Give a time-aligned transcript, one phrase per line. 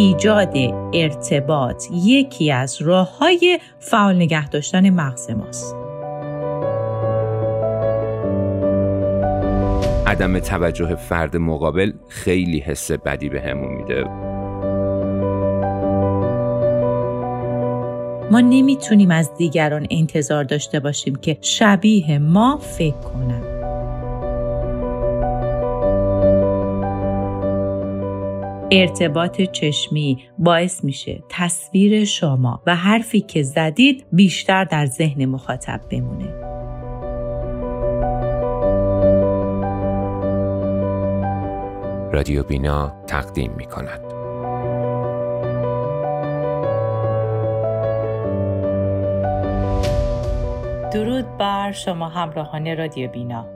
[0.00, 0.56] ایجاد
[0.94, 5.76] ارتباط یکی از راه های فعال نگه داشتن مغز ماست.
[10.06, 14.04] عدم توجه فرد مقابل خیلی حس بدی به همون میده
[18.30, 23.49] ما نمی‌تونیم از دیگران انتظار داشته باشیم که شبیه ما فکر کنن
[28.72, 36.50] ارتباط چشمی باعث میشه تصویر شما و حرفی که زدید بیشتر در ذهن مخاطب بمونه.
[42.12, 44.00] رادیو بینا تقدیم می کند.
[50.92, 53.46] درود بر شما همراهان رادیو بینا.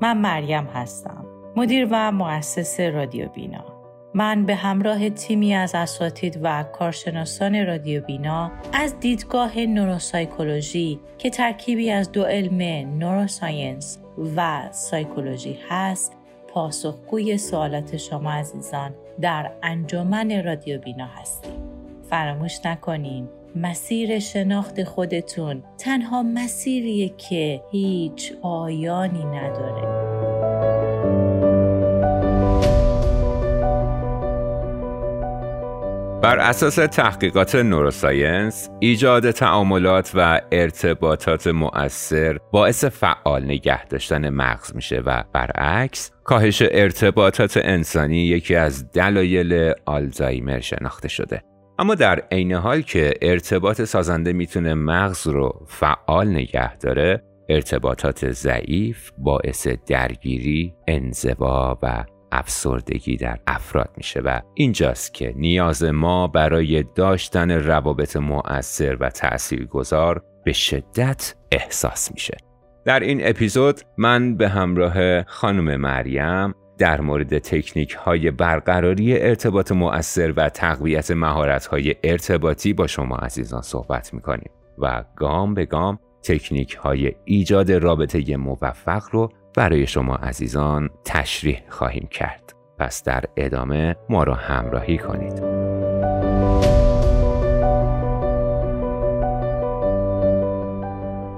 [0.00, 1.24] من مریم هستم.
[1.56, 3.69] مدیر و مؤسس رادیو بینا.
[4.14, 11.90] من به همراه تیمی از اساتید و کارشناسان رادیو بینا از دیدگاه نوروسایکولوژی که ترکیبی
[11.90, 13.98] از دو علم نوروساینس
[14.36, 16.12] و سایکولوژی هست
[16.48, 21.52] پاسخگوی سوالات شما عزیزان در انجمن رادیو بینا هستیم.
[22.10, 29.99] فراموش نکنین مسیر شناخت خودتون تنها مسیریه که هیچ پایانی نداره.
[36.22, 45.02] بر اساس تحقیقات نوروساینس ایجاد تعاملات و ارتباطات مؤثر باعث فعال نگه داشتن مغز میشه
[45.06, 51.42] و برعکس کاهش ارتباطات انسانی یکی از دلایل آلزایمر شناخته شده.
[51.78, 59.10] اما در عین حال که ارتباط سازنده می‌تونه مغز رو فعال نگه داره ارتباطات ضعیف
[59.18, 67.50] باعث درگیری، انزوا و افسردگی در افراد میشه و اینجاست که نیاز ما برای داشتن
[67.50, 72.36] روابط مؤثر و تاثیرگذار به شدت احساس میشه.
[72.84, 80.32] در این اپیزود من به همراه خانم مریم در مورد تکنیک های برقراری ارتباط مؤثر
[80.36, 86.74] و تقویت مهارت های ارتباطی با شما عزیزان صحبت می‌کنیم و گام به گام تکنیک
[86.74, 92.54] های ایجاد رابطه موفق رو برای شما عزیزان تشریح خواهیم کرد.
[92.78, 95.60] پس در ادامه ما را همراهی کنید.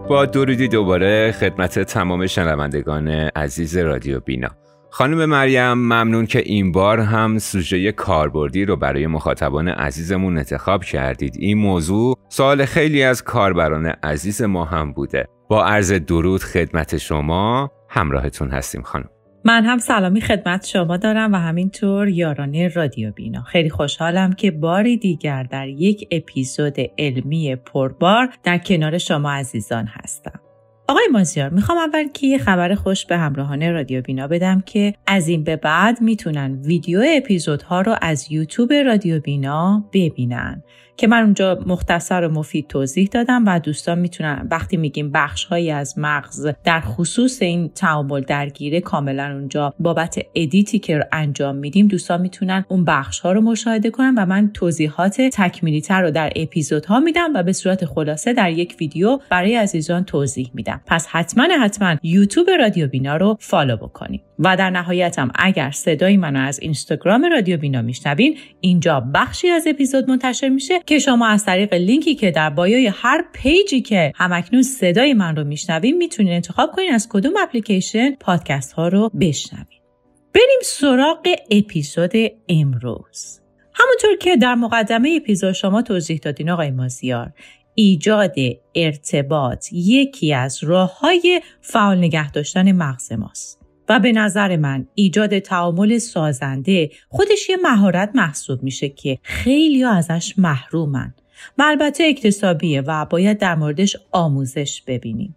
[0.09, 4.49] با درودی دوباره خدمت تمام شنوندگان عزیز رادیو بینا.
[4.91, 11.37] خانم مریم ممنون که این بار هم سوژه کاربردی رو برای مخاطبان عزیزمون انتخاب کردید.
[11.39, 15.29] این موضوع سوال خیلی از کاربران عزیز ما هم بوده.
[15.49, 19.09] با عرض درود خدمت شما همراهتون هستیم خانم.
[19.45, 23.43] من هم سلامی خدمت شما دارم و همینطور یاران رادیو بینا.
[23.43, 30.41] خیلی خوشحالم که باری دیگر در یک اپیزود علمی پربار در کنار شما عزیزان هستم.
[30.89, 35.29] آقای مازیار می‌خوام اول که یه خبر خوش به همراهان رادیو بینا بدم که از
[35.29, 40.63] این به بعد می‌تونن ویدیو اپیزودها رو از یوتیوب رادیو بینا ببینن.
[40.97, 45.71] که من اونجا مختصر و مفید توضیح دادم و دوستان می‌تونن وقتی میگیم بخش هایی
[45.71, 51.87] از مغز در خصوص این تعامل درگیره کاملا اونجا بابت edit ی که انجام میدیم
[51.87, 56.33] دوستان می‌تونن اون بخش ها رو مشاهده کنن و من توضیحات تکمیلی تر رو در
[56.37, 60.81] اپیزودها میدم و به صورت خلاصه در یک ویدیو برای عزیزان توضیح میدم.
[60.87, 64.23] پس حتما حتما یوتیوب رادیو بینا رو follow بکنید.
[64.39, 70.11] و در نهایتم اگر صدای منو از اینستاگرام رادیو بینا میشنوین اینجا بخشی از اپیزود
[70.11, 74.13] منتشر میشه که شما از طریق لینکی که در bio ی هر page ی که
[74.17, 79.83] هم‌اکنون صدای من رو میشنوین می‌تونین انتخاب کنین از کدوم اپلیکیشن پادکست ها رو بشنوین
[80.35, 82.13] بریم سراغ اپیزود
[82.49, 83.41] امروز.
[83.75, 87.33] همونطور که در مقدمه اپیزود شما توضیح دادین آقای مازیار
[87.75, 88.35] ایجاد
[88.75, 93.62] ارتباط یکی از راه های فعال نگه داشتن مغز ماست.
[93.89, 100.35] و به نظر من ایجاد تعامل سازنده خودش یه مهارت محسوب میشه که خیلی ازش
[100.39, 101.15] محرومن
[101.59, 105.37] و البته اکتسابیه و باید در موردش آموزش ببینیم.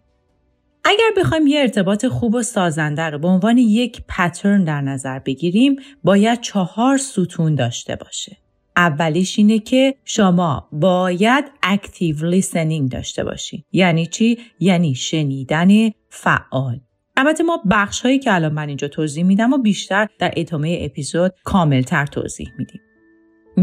[0.84, 5.76] اگر بخوایم یه ارتباط خوب و سازنده رو به عنوان یک پترن در نظر بگیریم
[6.04, 8.36] باید چهار ستون داشته باشه.
[8.76, 13.62] اولیش اینه که شما باید اکتیو لیسنینگ داشته باشین.
[13.72, 16.80] یعنی چی؟ یعنی شنیدن فعال.
[17.16, 21.32] البته ما بخش هایی که الان من اینجا توضیح میدم و بیشتر در ادامه اپیزود
[21.44, 22.80] کاملتر توضیح میدیم.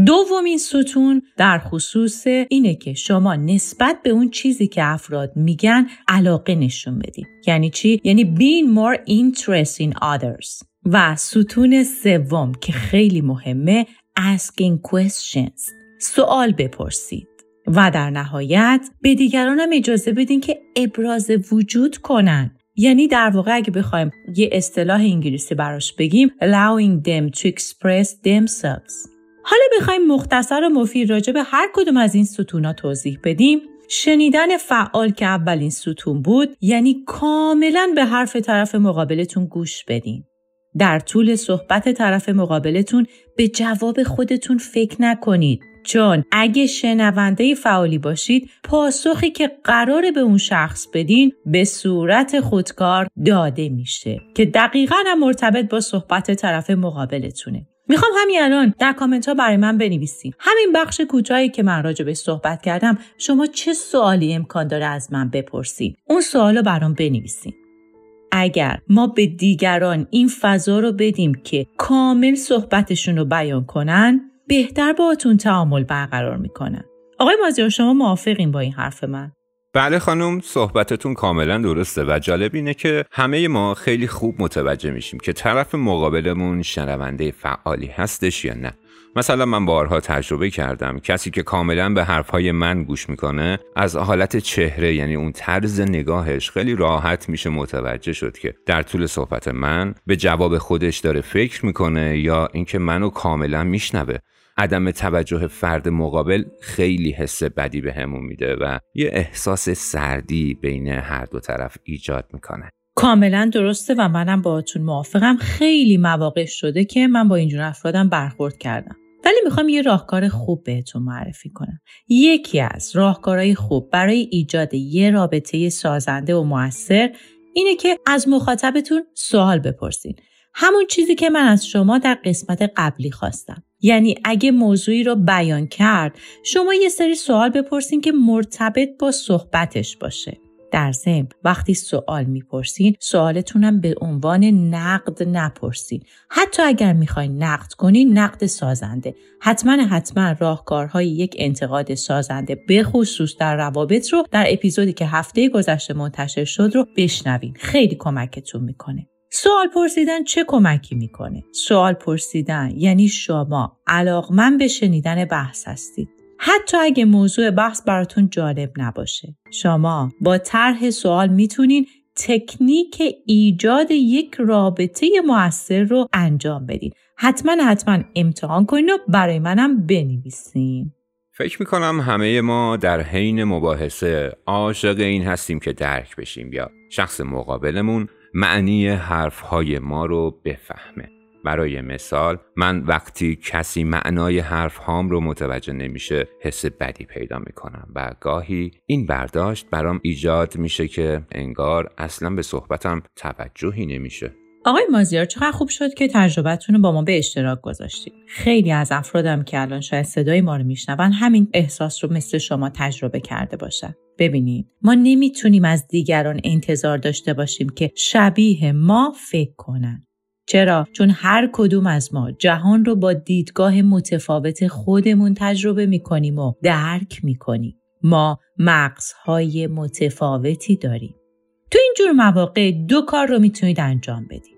[0.06, 6.54] دومین ستون در خصوص اینه که شما نسبت به اون چیزی که افراد میگن علاقه
[6.54, 7.26] نشون بدید.
[7.46, 10.64] یعنی چی؟ یعنی being more interested in others.
[10.86, 13.86] و ستون سوم که خیلی مهمه
[14.18, 17.28] asking questions سوال بپرسید
[17.66, 23.70] و در نهایت به دیگرانم اجازه بدین که ابراز وجود کنن یعنی در واقع اگه
[23.70, 29.14] بخوایم یه اصطلاح انگلیسی براش بگیم allowing them to express themselves.
[29.44, 33.60] حالا بخوایم مختصر و مفید راجع به هر کدوم از این ستونا توضیح بدیم.
[33.88, 40.24] شنیدن فعال که اولین ستون بود یعنی کاملا به حرف طرف مقابلتون گوش بدین.
[40.78, 43.06] در طول صحبت طرف مقابلتون
[43.36, 45.60] به جواب خودتون فکر نکنید.
[45.84, 53.08] چون اگه شنونده فعالی باشید پاسخی که قراره به اون شخص بدین به صورت خودکار
[53.26, 57.66] داده میشه که دقیقا هم مرتبط با صحبت طرف مقابلتونه.
[57.88, 60.34] می‌خوام همین الان در کامنت ها برای من بنویسین.
[60.38, 65.12] همین بخش کوتاهی که من راجع به صحبت کردم شما چه سوالی امکان داره از
[65.12, 67.54] من بپرسید اون سوال رو برام بنویسین.
[68.32, 74.92] اگر ما به دیگران این فضا رو بدیم که کامل صحبتشون رو بیان کنن بهتر
[74.92, 76.84] باهاتون تعامل برقرار می‌کنن
[77.18, 79.32] آقای مازیار شما موافقین با این حرف من؟
[79.72, 85.20] بله خانم صحبتتون کاملا درسته و جالب اینه که همه ما خیلی خوب متوجه میشیم
[85.20, 88.72] که طرف مقابلمون شنونده فعالی هستش یا نه.
[89.16, 94.36] مثلا من بارها تجربه کردم کسی که کاملا به حرفهای من گوش می‌کنه از حالت
[94.36, 99.94] چهره یعنی اون طرز نگاهش خیلی راحت میشه متوجه شد که در طول صحبت من
[100.06, 104.16] به جواب خودش داره فکر می‌کنه یا اینکه منو کاملا میشنوه.
[104.56, 110.88] عدم توجه فرد مقابل خیلی حس بدی به همون میده و یه احساس سردی بین
[110.88, 112.70] هر دو طرف ایجاد می‌کنه.
[112.96, 115.36] کاملا درسته و منم باهاتون موافقم.
[115.36, 118.96] خیلی مواقع شده که من با اینجور افرادم برخورد کردم.
[119.24, 121.80] ولی می‌خوام یه راهکار خوب بهتون معرفی کنم.
[122.08, 127.10] یکی از راهکارهای خوب برای ایجاد یه رابطه سازنده و موثر
[127.54, 130.14] اینه که از مخاطبتون سوال بپرسین.
[130.54, 133.62] همون چیزی که من از شما در قسمت قبلی خواستم.
[133.84, 139.96] یعنی اگه موضوعی رو بیان کرد شما یه سری سوال بپرسین که مرتبط با صحبتش
[139.96, 140.38] باشه.
[140.72, 146.02] در ضمن وقتی سوال می‌پرسین سوالتونم به عنوان نقد نپرسین.
[146.30, 149.14] حتی اگر می‌خواین نقد کنین نقد سازنده.
[149.40, 155.48] حتما حتما راهکارهای یک انتقاد سازنده به خصوص در روابط رو در اپیزودی که هفته
[155.48, 157.54] گذشته منتشر شد رو بشنوین.
[157.56, 159.06] خیلی کمکتون می‌کنه.
[159.36, 166.08] سوال پرسیدن چه کمکی می‌کنه؟ سوال پرسیدن یعنی شما علاقمند به شنیدن بحث هستید.
[166.38, 169.36] حتی اگه موضوع بحث براتون جالب نباشه.
[169.50, 171.86] شما با طرح سوال می‌تونین
[172.16, 176.92] تکنیک ایجاد یک رابطه موثر رو انجام بدین.
[177.16, 180.92] حتما حتما امتحان کنین و برای منم بنویسین.
[181.32, 187.20] فکر می‌کنم همه ما در حین مباحثه عاشق این هستیم که درک بشیم یا شخص
[187.20, 191.10] مقابلمون معنی حرفهای ما رو بفهمه.
[191.44, 197.88] برای مثال من وقتی کسی معنای حرف هام رو متوجه نمیشه حس بدی پیدا می‌کنم
[197.94, 204.32] و گاهی این برداشت برام ایجاد میشه که انگار اصلا به صحبتم توجهی نمیشه.
[204.66, 208.92] آقای مازیار چقدر خوب شد که تجربتون رو با ما به اشتراک گذاشتید خیلی از
[208.92, 213.56] افرادم که الان شاید صدای ما رو میشنون همین احساس رو مثل شما تجربه کرده
[213.56, 220.06] باشن ببینید ما نمی‌تونیم از دیگران انتظار داشته باشیم که شبیه ما فکر کنن
[220.48, 226.52] چرا؟ چون هر کدوم از ما جهان رو با دیدگاه متفاوت خودمون تجربه می‌کنیم و
[226.62, 227.76] درک می‌کنیم.
[228.02, 231.14] ما مغزهای متفاوتی داریم.
[231.70, 234.53] تو این جور مواقع دو کار رو می‌تونید انجام بدید.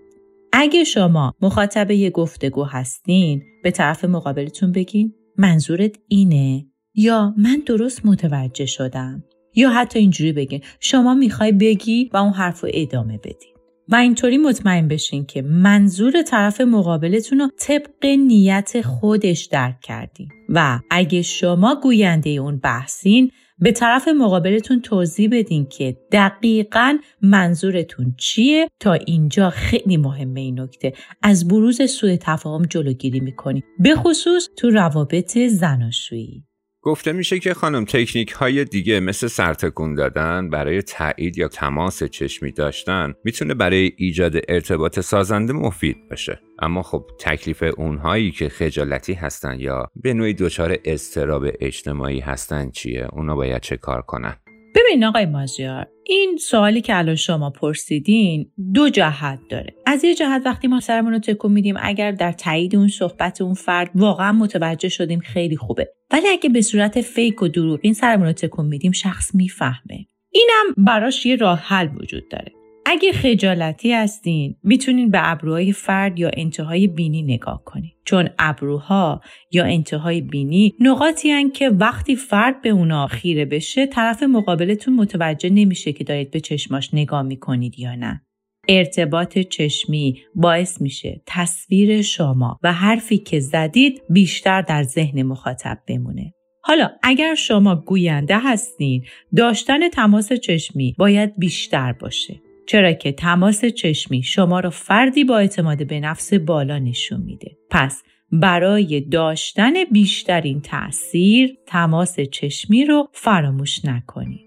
[0.59, 8.07] اگه شما مخاطب یه گفتگو هستین به طرف مقابلتون بگین منظورت اینه؟ یا من درست
[8.07, 13.55] متوجه شدم؟ یا حتی اینجوری بگین شما می‌خوای بگی و اون حرف رو ادامه بدین.
[13.89, 20.29] و اینطوری مطمئن بشین که منظور طرف مقابلتون رو طبق نیت خودش درک کردین.
[20.49, 28.69] و اگه شما گوینده اون بحثین به طرف مقابلتون توضیح بدین که دقیقا منظورتون چیه؟
[28.81, 30.93] تا اینجا خیلی مهمه این نکته.
[31.23, 33.63] از بروز سوء تفاهم جلوگیری می‌کنیم.
[33.79, 36.46] به خصوص تو روابط زناشویی.
[36.87, 42.53] گفته میشه که خانم تکنیک های دیگه مثل سرتکون دادن برای تایید یا تماس چشمی
[42.53, 46.41] داشتن می‌تونه برای ایجاد ارتباط سازنده مفید باشه.
[46.59, 53.09] اما خب تکلیف اونهایی که خجالتی هستن یا به نوعی دچار اضطراب اجتماعی هستن چیه؟
[53.13, 54.37] اونا باید چه کار کنن؟
[54.75, 59.75] ببین آقای مازیار این سوالی که الان شما پرسیدین دو جهت داره.
[59.87, 63.55] از یه جهت وقتی ما سرمون رو تکون میدیم اگر در تایید اون صحبت اون
[63.55, 65.89] فرد واقعا متوجه شدیم خیلی خوبه.
[66.11, 70.07] ولی اگه به صورت فیک و دروغین سرمون رو تکون میدیم شخص می‌فهمه.
[70.31, 72.56] اینم براش یه راه حل وجود داره.
[72.89, 79.21] اگه خجالتی هستین می‌تونین به ابروهای فرد یا انتهای بینی نگاه کنین چون ابروها
[79.53, 85.51] یا انتهای بینی نقاطی هن که وقتی فرد به اونا خیره بشه طرف مقابلتون متوجه
[85.51, 88.23] نمیشه که دارید به چشماش نگاه می‌کنید یا نه
[88.69, 96.33] ارتباط چشمی باعث میشه تصویر شما و حرفی که زدید بیشتر در ذهن مخاطب بمونه.
[96.63, 99.05] حالا اگر شما گوینده هستین
[99.37, 102.46] داشتن تماس چشمی باید بیشتر باشه.
[102.67, 107.57] چرا که تماس چشمی شما را فردی با اعتماد به نفس بالا نشون میده.
[107.71, 114.46] پس برای داشتن بیشترین تاثیر تماس چشمی رو فراموش نکنید.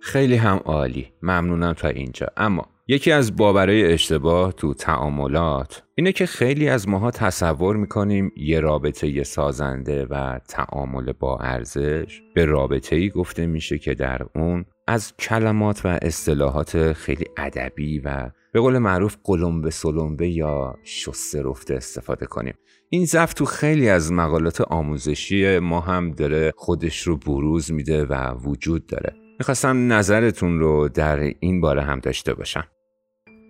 [0.00, 1.12] خیلی هم عالی.
[1.22, 2.26] ممنونم تا اینجا.
[2.36, 8.60] اما یکی از باورهای اشتباه تو تعاملات اینه که خیلی از ماها تصور می‌کنیم یه
[8.60, 14.64] رابطه یه سازنده و تعامل با ارزش به رابطه ای گفته میشه که در اون
[14.86, 21.74] از کلمات و اصطلاحات خیلی ادبی و به قول معروف قلمبه سلمبه یا شسته رفته
[21.74, 22.54] استفاده کنیم
[22.88, 28.34] این ضعف تو خیلی از مقالات آموزشی ما هم داره خودش رو بروز میده و
[28.34, 32.64] وجود داره می‌خواستم نظرتون رو در این باره هم داشته باشم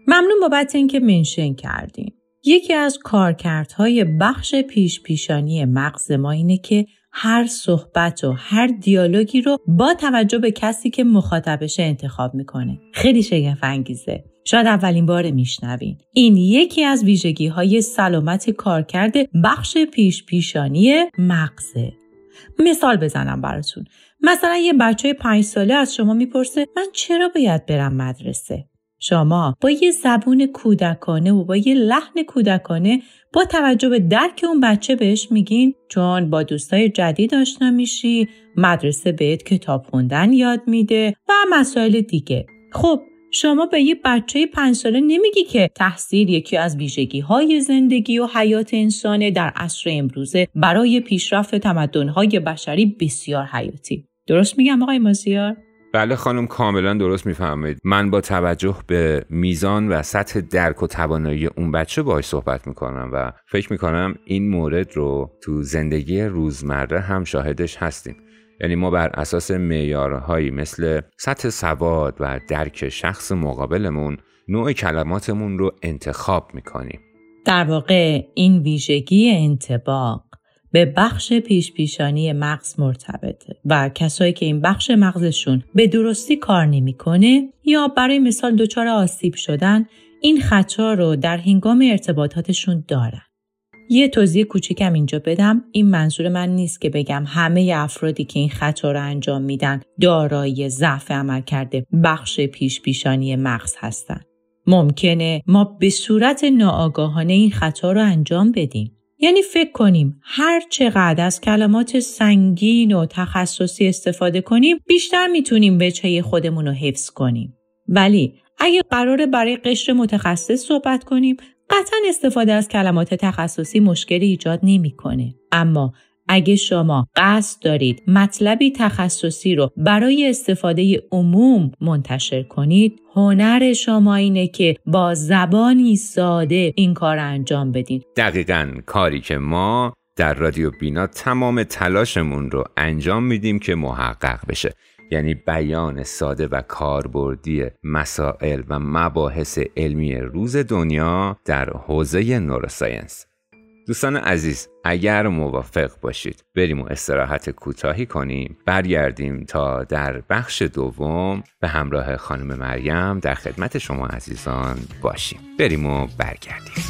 [0.06, 2.14] ممنون بابت اینکه منشن کردیم.
[2.44, 9.42] یکی از کارکردهای بخش پیش پیشانی مغز ما اینه که هر صحبت و هر دیالوگی
[9.42, 12.78] رو با توجه به کسی که مخاطبش انتخاب می‌کنه.
[12.94, 14.24] خیلی شگفت انگیزه.
[14.44, 15.98] شاید اولین بار میشنوین.
[16.12, 21.92] این یکی از ویژگی های سلامت کارکرد بخش پیش پیشانی مغزه.
[22.58, 23.84] مثال بزنم براتون.
[24.20, 28.64] مثلا یه بچه پنج ساله از شما می‌پرسه من چرا باید برم مدرسه؟
[29.02, 34.60] شما با یه زبون کودکانه و با یه لحن کودکانه با توجه به درک اون
[34.60, 41.14] بچه بهش میگین چون با دوستای جدید آشنا میشی مدرسه بهت کتاب خوندن یاد میده
[41.28, 46.76] و مسائل دیگه خب شما به یه بچه پنج ساله نمیگی که تحصیل یکی از
[46.76, 54.06] ویژگی های زندگی و حیات انسانه در عصر امروزه برای پیشرفت تمدنهای بشری بسیار حیاتی.
[54.26, 55.56] درست میگم آقای مازیار؟
[55.92, 57.78] بله خانم کاملا درست می‌فهمید.
[57.84, 63.10] من با توجه به میزان و سطح درک و توانایی اون بچه باهاش صحبت می‌کنم
[63.12, 68.16] و فکر می‌کنم این مورد رو تو زندگی روزمره هم شاهدش هستیم.
[68.60, 74.16] یعنی ما بر اساس معیارهایی مثل سطح سواد و درک شخص مقابلمون
[74.48, 77.00] نوع کلماتمون رو انتخاب می‌کنیم
[77.44, 80.24] در واقع این ویژگی انتباق
[80.72, 86.66] به بخش پیش پیشانی مغز مرتبطه و کسایی که این بخش مغزشون به درستی کار
[86.66, 89.86] نمی‌کنه یا برای مثال دچار آسیب شدن
[90.20, 93.22] این خطا رو در هنگام ارتباطاتشون دارن.
[93.92, 98.48] یه توضیح کوچیکم اینجا بدم این منظور من نیست که بگم همه افرادی که این
[98.48, 104.20] خطا رو انجام میدن دارای ضعف عمل کرده بخش پیش پیشانی مغز هستن.
[104.66, 108.96] ممکنه ما به صورت ناآگاهانه این خطا رو انجام بدیم.
[109.18, 116.22] یعنی فکر کنیم هر چقدر از کلمات سنگین و تخصصی استفاده کنیم بیشتر می‌تونیم وجهه
[116.22, 117.54] خودمون رو حفظ کنیم.
[117.88, 121.36] ولی اگه قراره برای قشر متخصص صحبت کنیم
[121.70, 125.34] قطعا استفاده از کلمات تخصصی مشکلی ایجاد نمی‌کنه.
[125.52, 125.92] اما
[126.32, 134.46] اگه شما قصد دارید مطلبی تخصصی رو برای استفاده عموم منتشر کنید هنر شما اینه
[134.48, 141.06] که با زبانی ساده این کار انجام بدین دقیقا کاری که ما در رادیو بینا
[141.06, 144.74] تمام تلاشمون رو انجام میدیم که محقق بشه
[145.10, 153.26] یعنی بیان ساده و کاربردی مسائل و مباحث علمی روز دنیا در حوزه نوروساینس.
[153.86, 158.58] دوستان عزیز اگر موافق باشید بریم و استراحت کوتاهی کنیم.
[158.66, 161.42] برگردیم تا در بخش دوم.
[161.60, 165.40] به همراه خانم مریم در خدمت شما عزیزان باشیم.
[165.58, 166.84] بریم و برگردیم.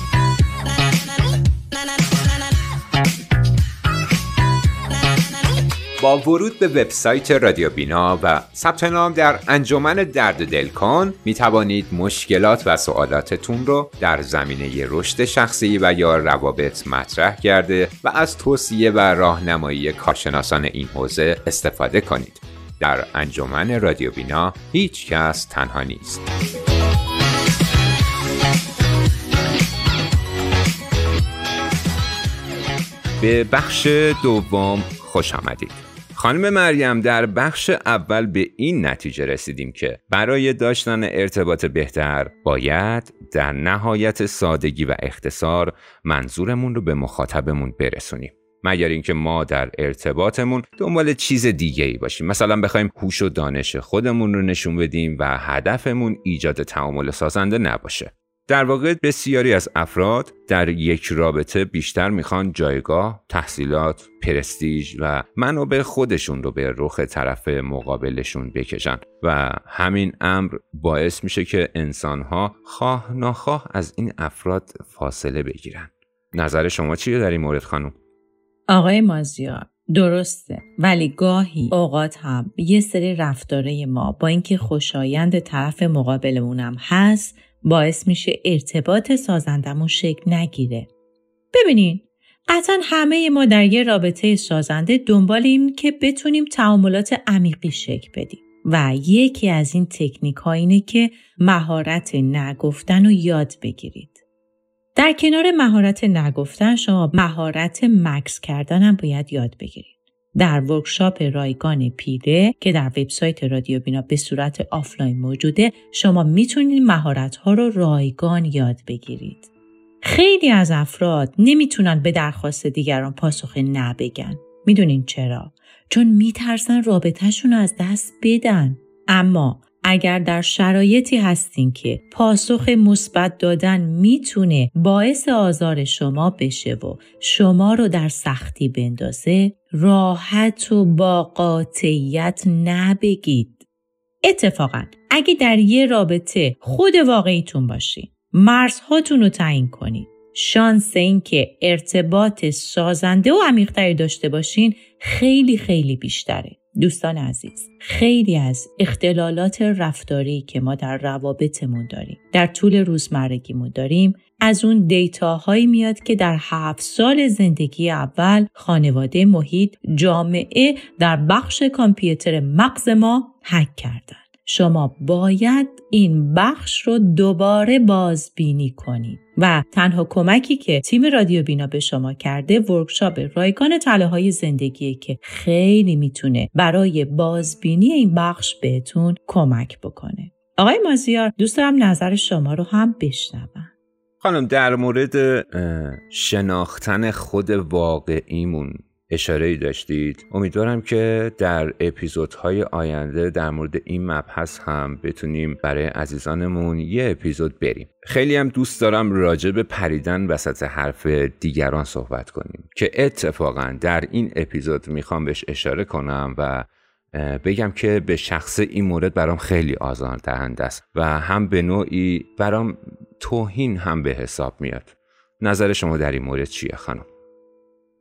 [6.03, 11.35] با ورود به وبسایت رادیو بینا و ثبت نام در انجمن درد دل کن می
[11.35, 18.09] توانید مشکلات و سوالاتتون رو در زمینه رشد شخصی و یا روابط مطرح کرده و
[18.09, 22.41] از توصیه و راهنمایی کارشناسان این حوزه استفاده کنید.
[22.81, 26.21] در انجمن رادیو بینا هیچ کس تنها نیست.
[33.23, 33.87] به بخش
[34.23, 35.90] دوم خوش آمدید.
[36.21, 43.15] خانم مریم در بخش اول به این نتیجه رسیدیم که برای داشتن ارتباط بهتر باید
[43.33, 45.73] در نهایت سادگی و اختصار
[46.05, 48.33] منظورمون رو به مخاطبمون برسونیم.
[48.65, 53.77] مگر اینکه ما در ارتباطمون دنبال چیز دیگه ای باشیم مثلا بخوایم هوش و دانش
[53.77, 58.13] خودمون رو نشون بدیم و هدفمون ایجاد تعامل سازنده نباشه
[58.51, 65.83] در واقع بسیاری از افراد در یک رابطه بیشتر می‌خوان جایگاه، تحصیلات، پرستیژ و منابع
[65.83, 73.13] خودشون رو به رخ طرف مقابلشون بکشن و همین امر باعث میشه که انسانها خواه
[73.13, 75.91] ناخواه از این افراد فاصله بگیرن.
[76.35, 77.93] نظر شما چیه در این مورد خانم؟
[78.69, 85.83] آقای مازیار درسته ولی گاهی اوقات هم یه سری رفتاره ما با اینکه خوشایند طرف
[85.83, 90.89] مقابلمونم هست باعث میشه ارتباط سازندمون شکل نگیره.
[91.55, 92.01] ببینین
[92.49, 98.41] قطعا همه ما در یه رابطه سازنده دنبال این که بتونیم تعاملات عمیقی شکل بدیم.
[98.65, 104.19] و یکی از این تکنیک ها اینه که مهارت نه گفتن رو یاد بگیرید.
[104.97, 110.00] در کنار مهارت نه گفتن شما مهارت مکث کردن هم باید یاد بگیرید.
[110.39, 116.83] در workshop رایگان پیره که در وبسایت رادیو بینا به صورت آفلاین موجوده شما می‌تونید
[116.83, 119.51] مهارت ها رو رایگان یاد بگیرید.
[120.03, 124.37] خیلی از افراد نمی‌تونن به درخواست دیگران پاسخ نبگن.
[124.67, 125.53] می‌دونین چرا؟
[125.91, 128.79] چون میترسن رابطهشون از دست بدن.
[129.09, 136.95] اما اگر در شرایطی هستین که پاسخ مثبت دادن می‌تونه باعث آزار شما بشه و
[137.21, 143.67] شما رو در سختی بندازه راحت و با قاطعیت نبگید.
[144.25, 152.45] اتفاقا اگه در یه رابطه خود واقعیتون باشین مرزهاتون رو تعیین کنید شانس اینکه ارتباط
[152.47, 156.60] سازنده و عمیقتری داشته باشین خیلی خیلی بیشتره.
[156.81, 164.15] دوستان عزیز خیلی از اختلالات رفتاری که ما در روابطمون داریم در طول روزمرگیمون داریم
[164.41, 171.63] از اون دیتاهایی میاد که در هفت سال زندگی اول خانواده محیط جامعه در بخش
[171.63, 174.30] کامپیوتر مغز ما هک کردن.
[174.53, 179.19] شما باید این بخش رو دوباره بازبینی کنید.
[179.39, 184.95] و تنها کمکی که تیم رادیو بینا به شما کرده ورکشاپ رایگان تله های زندگی
[184.95, 190.33] که خیلی می‌تونه برای بازبینی این بخش بهتون کمک بکنه.
[190.59, 193.71] آقای مازیار دوست دارم نظر شما رو هم بشنوم.
[194.19, 195.47] خانم در مورد
[196.11, 198.73] شناختن خود واقعیمون
[199.11, 200.27] اشاره ای داشتید.
[200.33, 207.59] امیدوارم که در اپیزودهای آینده در مورد این مبحث هم بتونیم برای عزیزانمون یه اپیزود
[207.59, 207.89] بریم.
[208.03, 211.07] خیلی هم دوست دارم راجع به پریدن وسط حرف
[211.41, 216.65] دیگران صحبت کنیم که اتفاقا در این اپیزود می‌خوام بهش اشاره کنم و
[217.45, 222.27] بگم که به شخص این مورد برام خیلی آزار دهنده است و هم به نوعی
[222.39, 222.79] برام
[223.21, 224.97] توهین هم به حساب میاد.
[225.41, 227.05] نظر شما در این مورد چیه خانم؟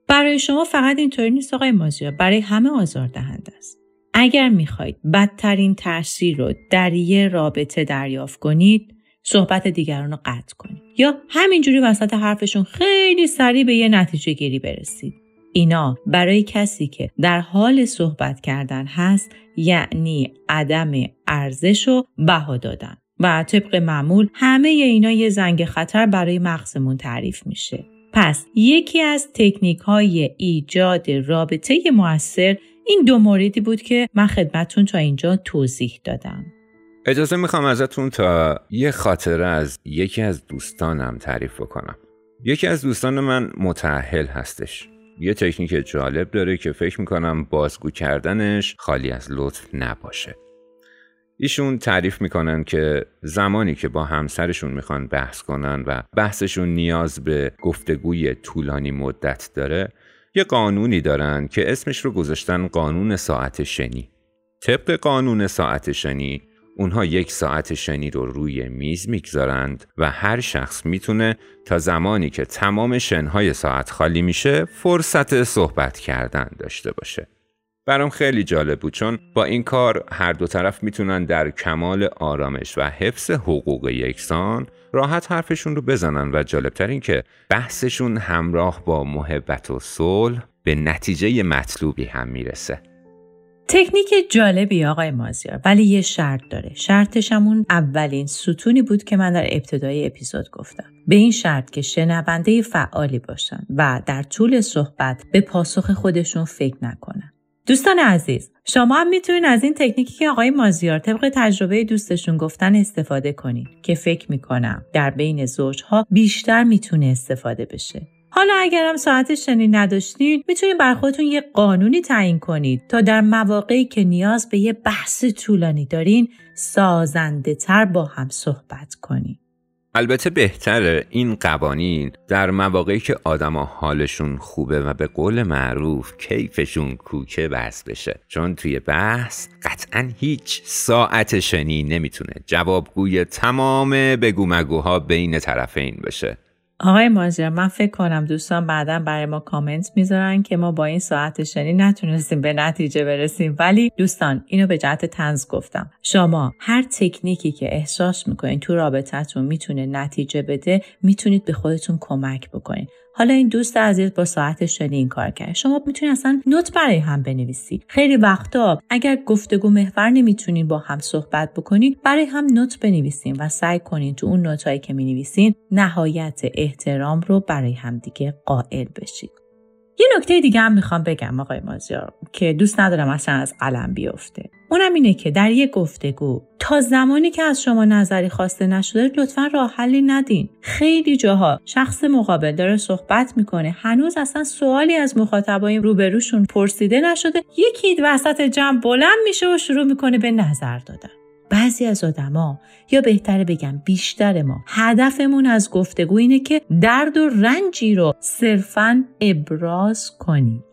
[0.10, 2.12] برای شما فقط اینطوری نیست آقای مازیار.
[2.12, 3.78] برای همه آزار دهنده است.
[4.14, 10.82] اگر می‌خواهید بدترین تاثیر رو در یه رابطه دریافت کنید صحبت دیگران رو قطع کنید.
[10.98, 15.14] یا همینجوری وسط حرفشون خیلی سریع به یه نتیجه گیری برسید.
[15.54, 20.92] اینا برای کسی که در حال صحبت کردن هست یعنی عدم
[21.28, 22.98] ارزش و بها دادن.
[23.20, 27.86] و طبق معمول همه اینا یه زنگ خطر برای مغزمون تعریف میشه.
[28.22, 34.86] پس یکی از تکنیک های ایجاد رابطه موثر این دو موردی بود که من خدمتون
[34.86, 36.46] تا اینجا توضیح دادم.
[37.06, 41.96] اجازه می‌خوام ازتون تا یه خاطره از یکی از دوستانم تعریف کنم.
[42.44, 44.90] یکی از دوستان من متعهل هستش.
[45.20, 50.36] یه تکنیک جالب داره که فکر می‌کنم بازگو کردنش خالی از لطف نباشه.
[51.42, 57.52] ایشون تعریف می‌کنن که زمانی که با همسرشون می‌خوان بحث کنن و بحثشون نیاز به
[57.62, 59.90] گفتگوی طولانی مدت داره
[60.36, 64.10] یه قانونی دارن که اسمش رو گذاشتن قانون ساعت شنی.
[64.62, 66.42] طبق قانون ساعت شنی
[66.78, 72.46] اونها یک ساعت شنی رو روی میز می‌گذارند و هر شخص می‌تونه تا زمانی که
[72.46, 77.28] تمام شنهای ساعت خالی میشه فرصت صحبت کردن داشته باشه.
[77.86, 82.78] برام خیلی جالب بود چون با این کار هر دو طرف می‌تونن در کمال آرامش
[82.78, 89.04] و حفظ حقوق یکسان راحت حرفشون رو بزنن و جالبتر این که بحثشون همراه با
[89.04, 92.82] محبت و صلح به نتیجه مطلوبی هم می‌رسه.
[93.68, 96.72] تکنیک جالبی آقای مازیار ولی یه شرط داره.
[96.74, 100.84] شرطش همون اولین ستونی بود که من در ابتدای اپیزود گفتم.
[101.08, 106.78] به این شرط که شنونده فعالی باشن و در طول صحبت به پاسخ خودشون فکر
[106.82, 107.34] نکنن.
[107.70, 112.76] دوستان عزیز شما هم می‌تونید از این تکنیکی که آقای مازیار طبق تجربه دوستشون گفتن
[112.76, 119.36] استفاده کنید که فکر می‌کنم در بین زوجها بیشتر می‌تونه استفاده بشه حالا اگرم ساعت
[119.36, 124.58] شنی نداشتین می‌تونید بر خودتون یه قانونی تعیین کنید تا در مواقعی که نیاز به
[124.58, 129.40] یه بحث طولانی دارین سازنده تر با هم صحبت کنید.
[129.96, 136.96] البته بهتره این قوانین در مواقعی که آدما حالشون خوبه و به قول معروف کیفشون
[136.96, 138.20] کوکه بحث بشه.
[138.28, 146.38] چون توی بحث قطعا هیچ ساعت شنی نمی‌تونه جوابگوی تمام بگو مگوها بین طرفین بشه.
[146.82, 151.00] آقای مازیار من فکر کنم دوستان بعدا برای ما کامنت می‌ذارن که ما با این
[151.00, 153.56] ساعت شنی نتونستیم به نتیجه برسیم.
[153.60, 155.92] ولی دوستان اینو به جهت تنز گفتم.
[156.04, 162.50] شما هر تکنیکی که احساس می‌کنین تو رابطتون می‌تونه نتیجه بده می‌تونید به خودتون کمک
[162.50, 162.88] بکنین.
[163.20, 165.54] حالا این دوست عزیز با ساعت شنی این کار کرد.
[165.54, 171.00] شما می‌تونید اصلا نوت برای هم بنویسید خیلی وقتا اگر گفتگو محور نمی‌تونین با هم
[171.00, 176.42] صحبت بکنید برای هم نوت بنویسین و سعی کنین تو اون نوتهایی که می‌نویسین نهایت
[176.54, 179.32] احترام رو برای همدیگه قائل بشید
[180.00, 184.50] یه نکته دیگه هم می‌خوام بگم آقای مازیار که دوست ندارم اصلا از قلم بیفته.
[184.70, 189.50] اونم اینه که در یک گفتگو تا زمانی که از شما نظری خواسته نشده لطفا
[189.54, 190.50] راه حلی ندین.
[190.62, 193.76] خیلی جاها شخص مقابل داره صحبت می‌کنه.
[193.80, 197.44] هنوز اصلا سوالی از مخاطبای روبروشون پرسیده نشده.
[197.58, 201.10] یکی وسط جمع بلند میشه و شروع می‌کنه به نظر دادن.
[201.50, 202.60] بعضی از آدما
[202.92, 209.04] یا بهتره بگم بیشتر ما هدفمون از گفتگو اینه که درد و رنجی رو صرفا
[209.22, 210.64] ابراز کنیم.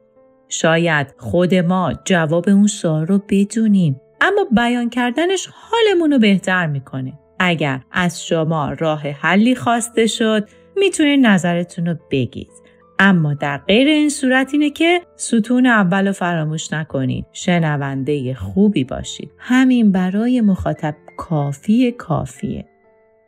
[0.48, 7.12] شاید خود ما جواب اون سوال رو بدونیم اما بیان کردنش حالمون رو بهتر می‌کنه.
[7.38, 12.50] اگر از شما راه حلی خواسته شد می‌تونید نظرتون رو بگید.
[12.98, 17.26] اما در غیر این صورت اینه که ستون اول رو فراموش نکنید.
[17.32, 19.30] شنونده خوبی باشید.
[19.38, 22.64] همین برای مخاطب کافی کافیه.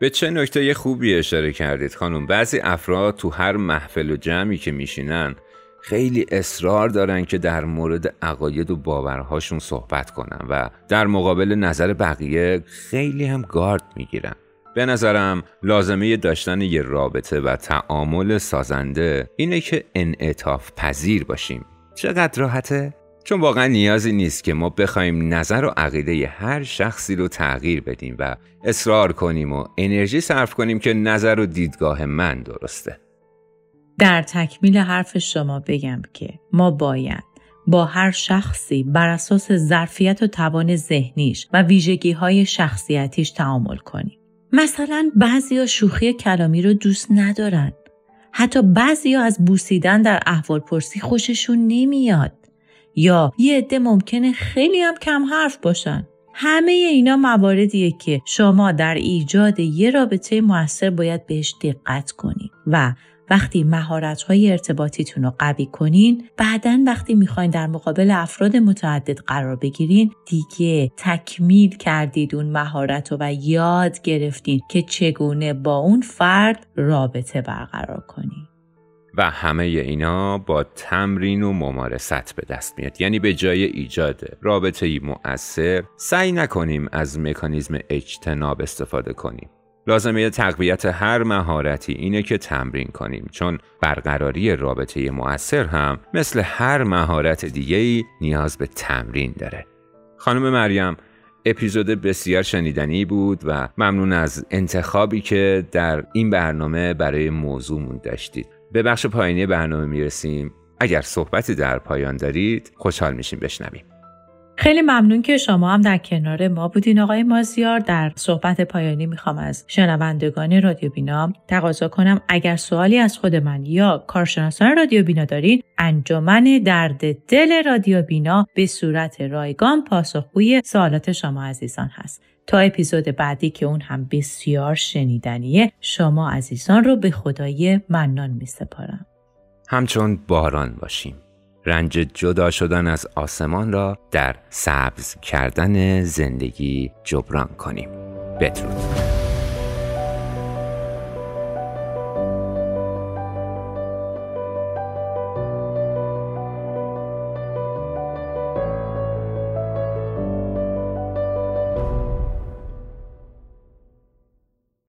[0.00, 4.72] به چه نکته خوبی اشاره کردید خانم؟ بعضی افراد تو هر محفل و جمعی که
[4.72, 5.34] میشینن
[5.82, 11.92] خیلی اصرار دارن که در مورد عقاید و باورهاشون صحبت کنن و در مقابل نظر
[11.92, 14.34] بقیه خیلی هم گارد می‌گیرن.
[14.78, 21.64] به نظرم لازمه داشتن یه رابطه و تعامل سازنده اینه که انعطاف پذیر باشیم
[21.94, 27.28] چقدر راحته؟ چون واقعا نیازی نیست که ما بخوایم نظر و عقیده هر شخصی رو
[27.28, 33.00] تغییر بدیم و اصرار کنیم و انرژی صرف کنیم که نظر و دیدگاه من درسته
[33.98, 37.24] در تکمیل حرف شما بگم که ما باید
[37.66, 44.18] با هر شخصی بر اساس ظرفیت و توان ذهنیش و ویژگی های شخصیتیش تعامل کنیم.
[44.52, 47.72] مثلا بعضی شوخی کلامی رو دوست ندارن.
[48.32, 52.32] حتی بعضی از بوسیدن در احوال پرسی خوششون نمیاد.
[52.94, 56.06] یا یه عده ممکنه خیلی هم کم حرف باشن.
[56.34, 62.92] همه اینا مواردیه که شما در ایجاد یه رابطه موثر باید بهش دقت کنید و
[63.30, 69.56] وقتی مهارت های ارتباطیتون رو قوی کنین بعدا وقتی می‌خواین در مقابل افراد متعدد قرار
[69.56, 76.66] بگیرین دیگه تکمیل کردید اون مهارت رو و یاد گرفتین که چگونه با اون فرد
[76.76, 78.48] رابطه برقرار کنین.
[79.18, 83.00] و همه اینا با تمرین و ممارست به دست میاد.
[83.00, 89.48] یعنی به جای ایجاد رابطه ای مؤثر سعی نکنیم از مکانیزم اجتناب استفاده کنیم.
[89.88, 93.26] لازمه تقویت هر مهارتی اینه که تمرین کنیم.
[93.30, 99.66] چون برقراری رابطه مؤثر هم مثل هر مهارت دیگه نیاز به تمرین داره.
[100.16, 100.96] خانم مریم
[101.44, 108.46] اپیزود بسیار شنیدنی بود و ممنون از انتخابی که در این برنامه برای موضوعمون داشتید.
[108.72, 110.52] به بخش پایینی برنامه می‌رسیم.
[110.80, 113.38] اگر صحبتی در پایان دارید خوشحال میشیم.
[113.38, 113.84] بشنویم.
[114.60, 119.38] خیلی ممنون که شما هم در کنار ما بودین آقای مازیار در صحبت پایانی می‌خوام
[119.38, 125.24] از شنوندگان رادیو بینا تقاضا کنم اگر سوالی از خود من یا کارشناسان رادیو بینا
[125.24, 132.58] دارین انجمن درد دل رادیو بینا به صورت رایگان پاسخگوی سوالات شما عزیزان هست تا
[132.58, 139.06] اپیزود بعدی که اون هم بسیار شنیدنیه شما عزیزان رو به خدای منان می سپارم.
[139.68, 141.14] همچون باران باشیم.
[141.68, 147.88] رنج جدا شدن از آسمان را در سبز کردن زندگی جبران کنیم.
[148.40, 149.17] بدرود.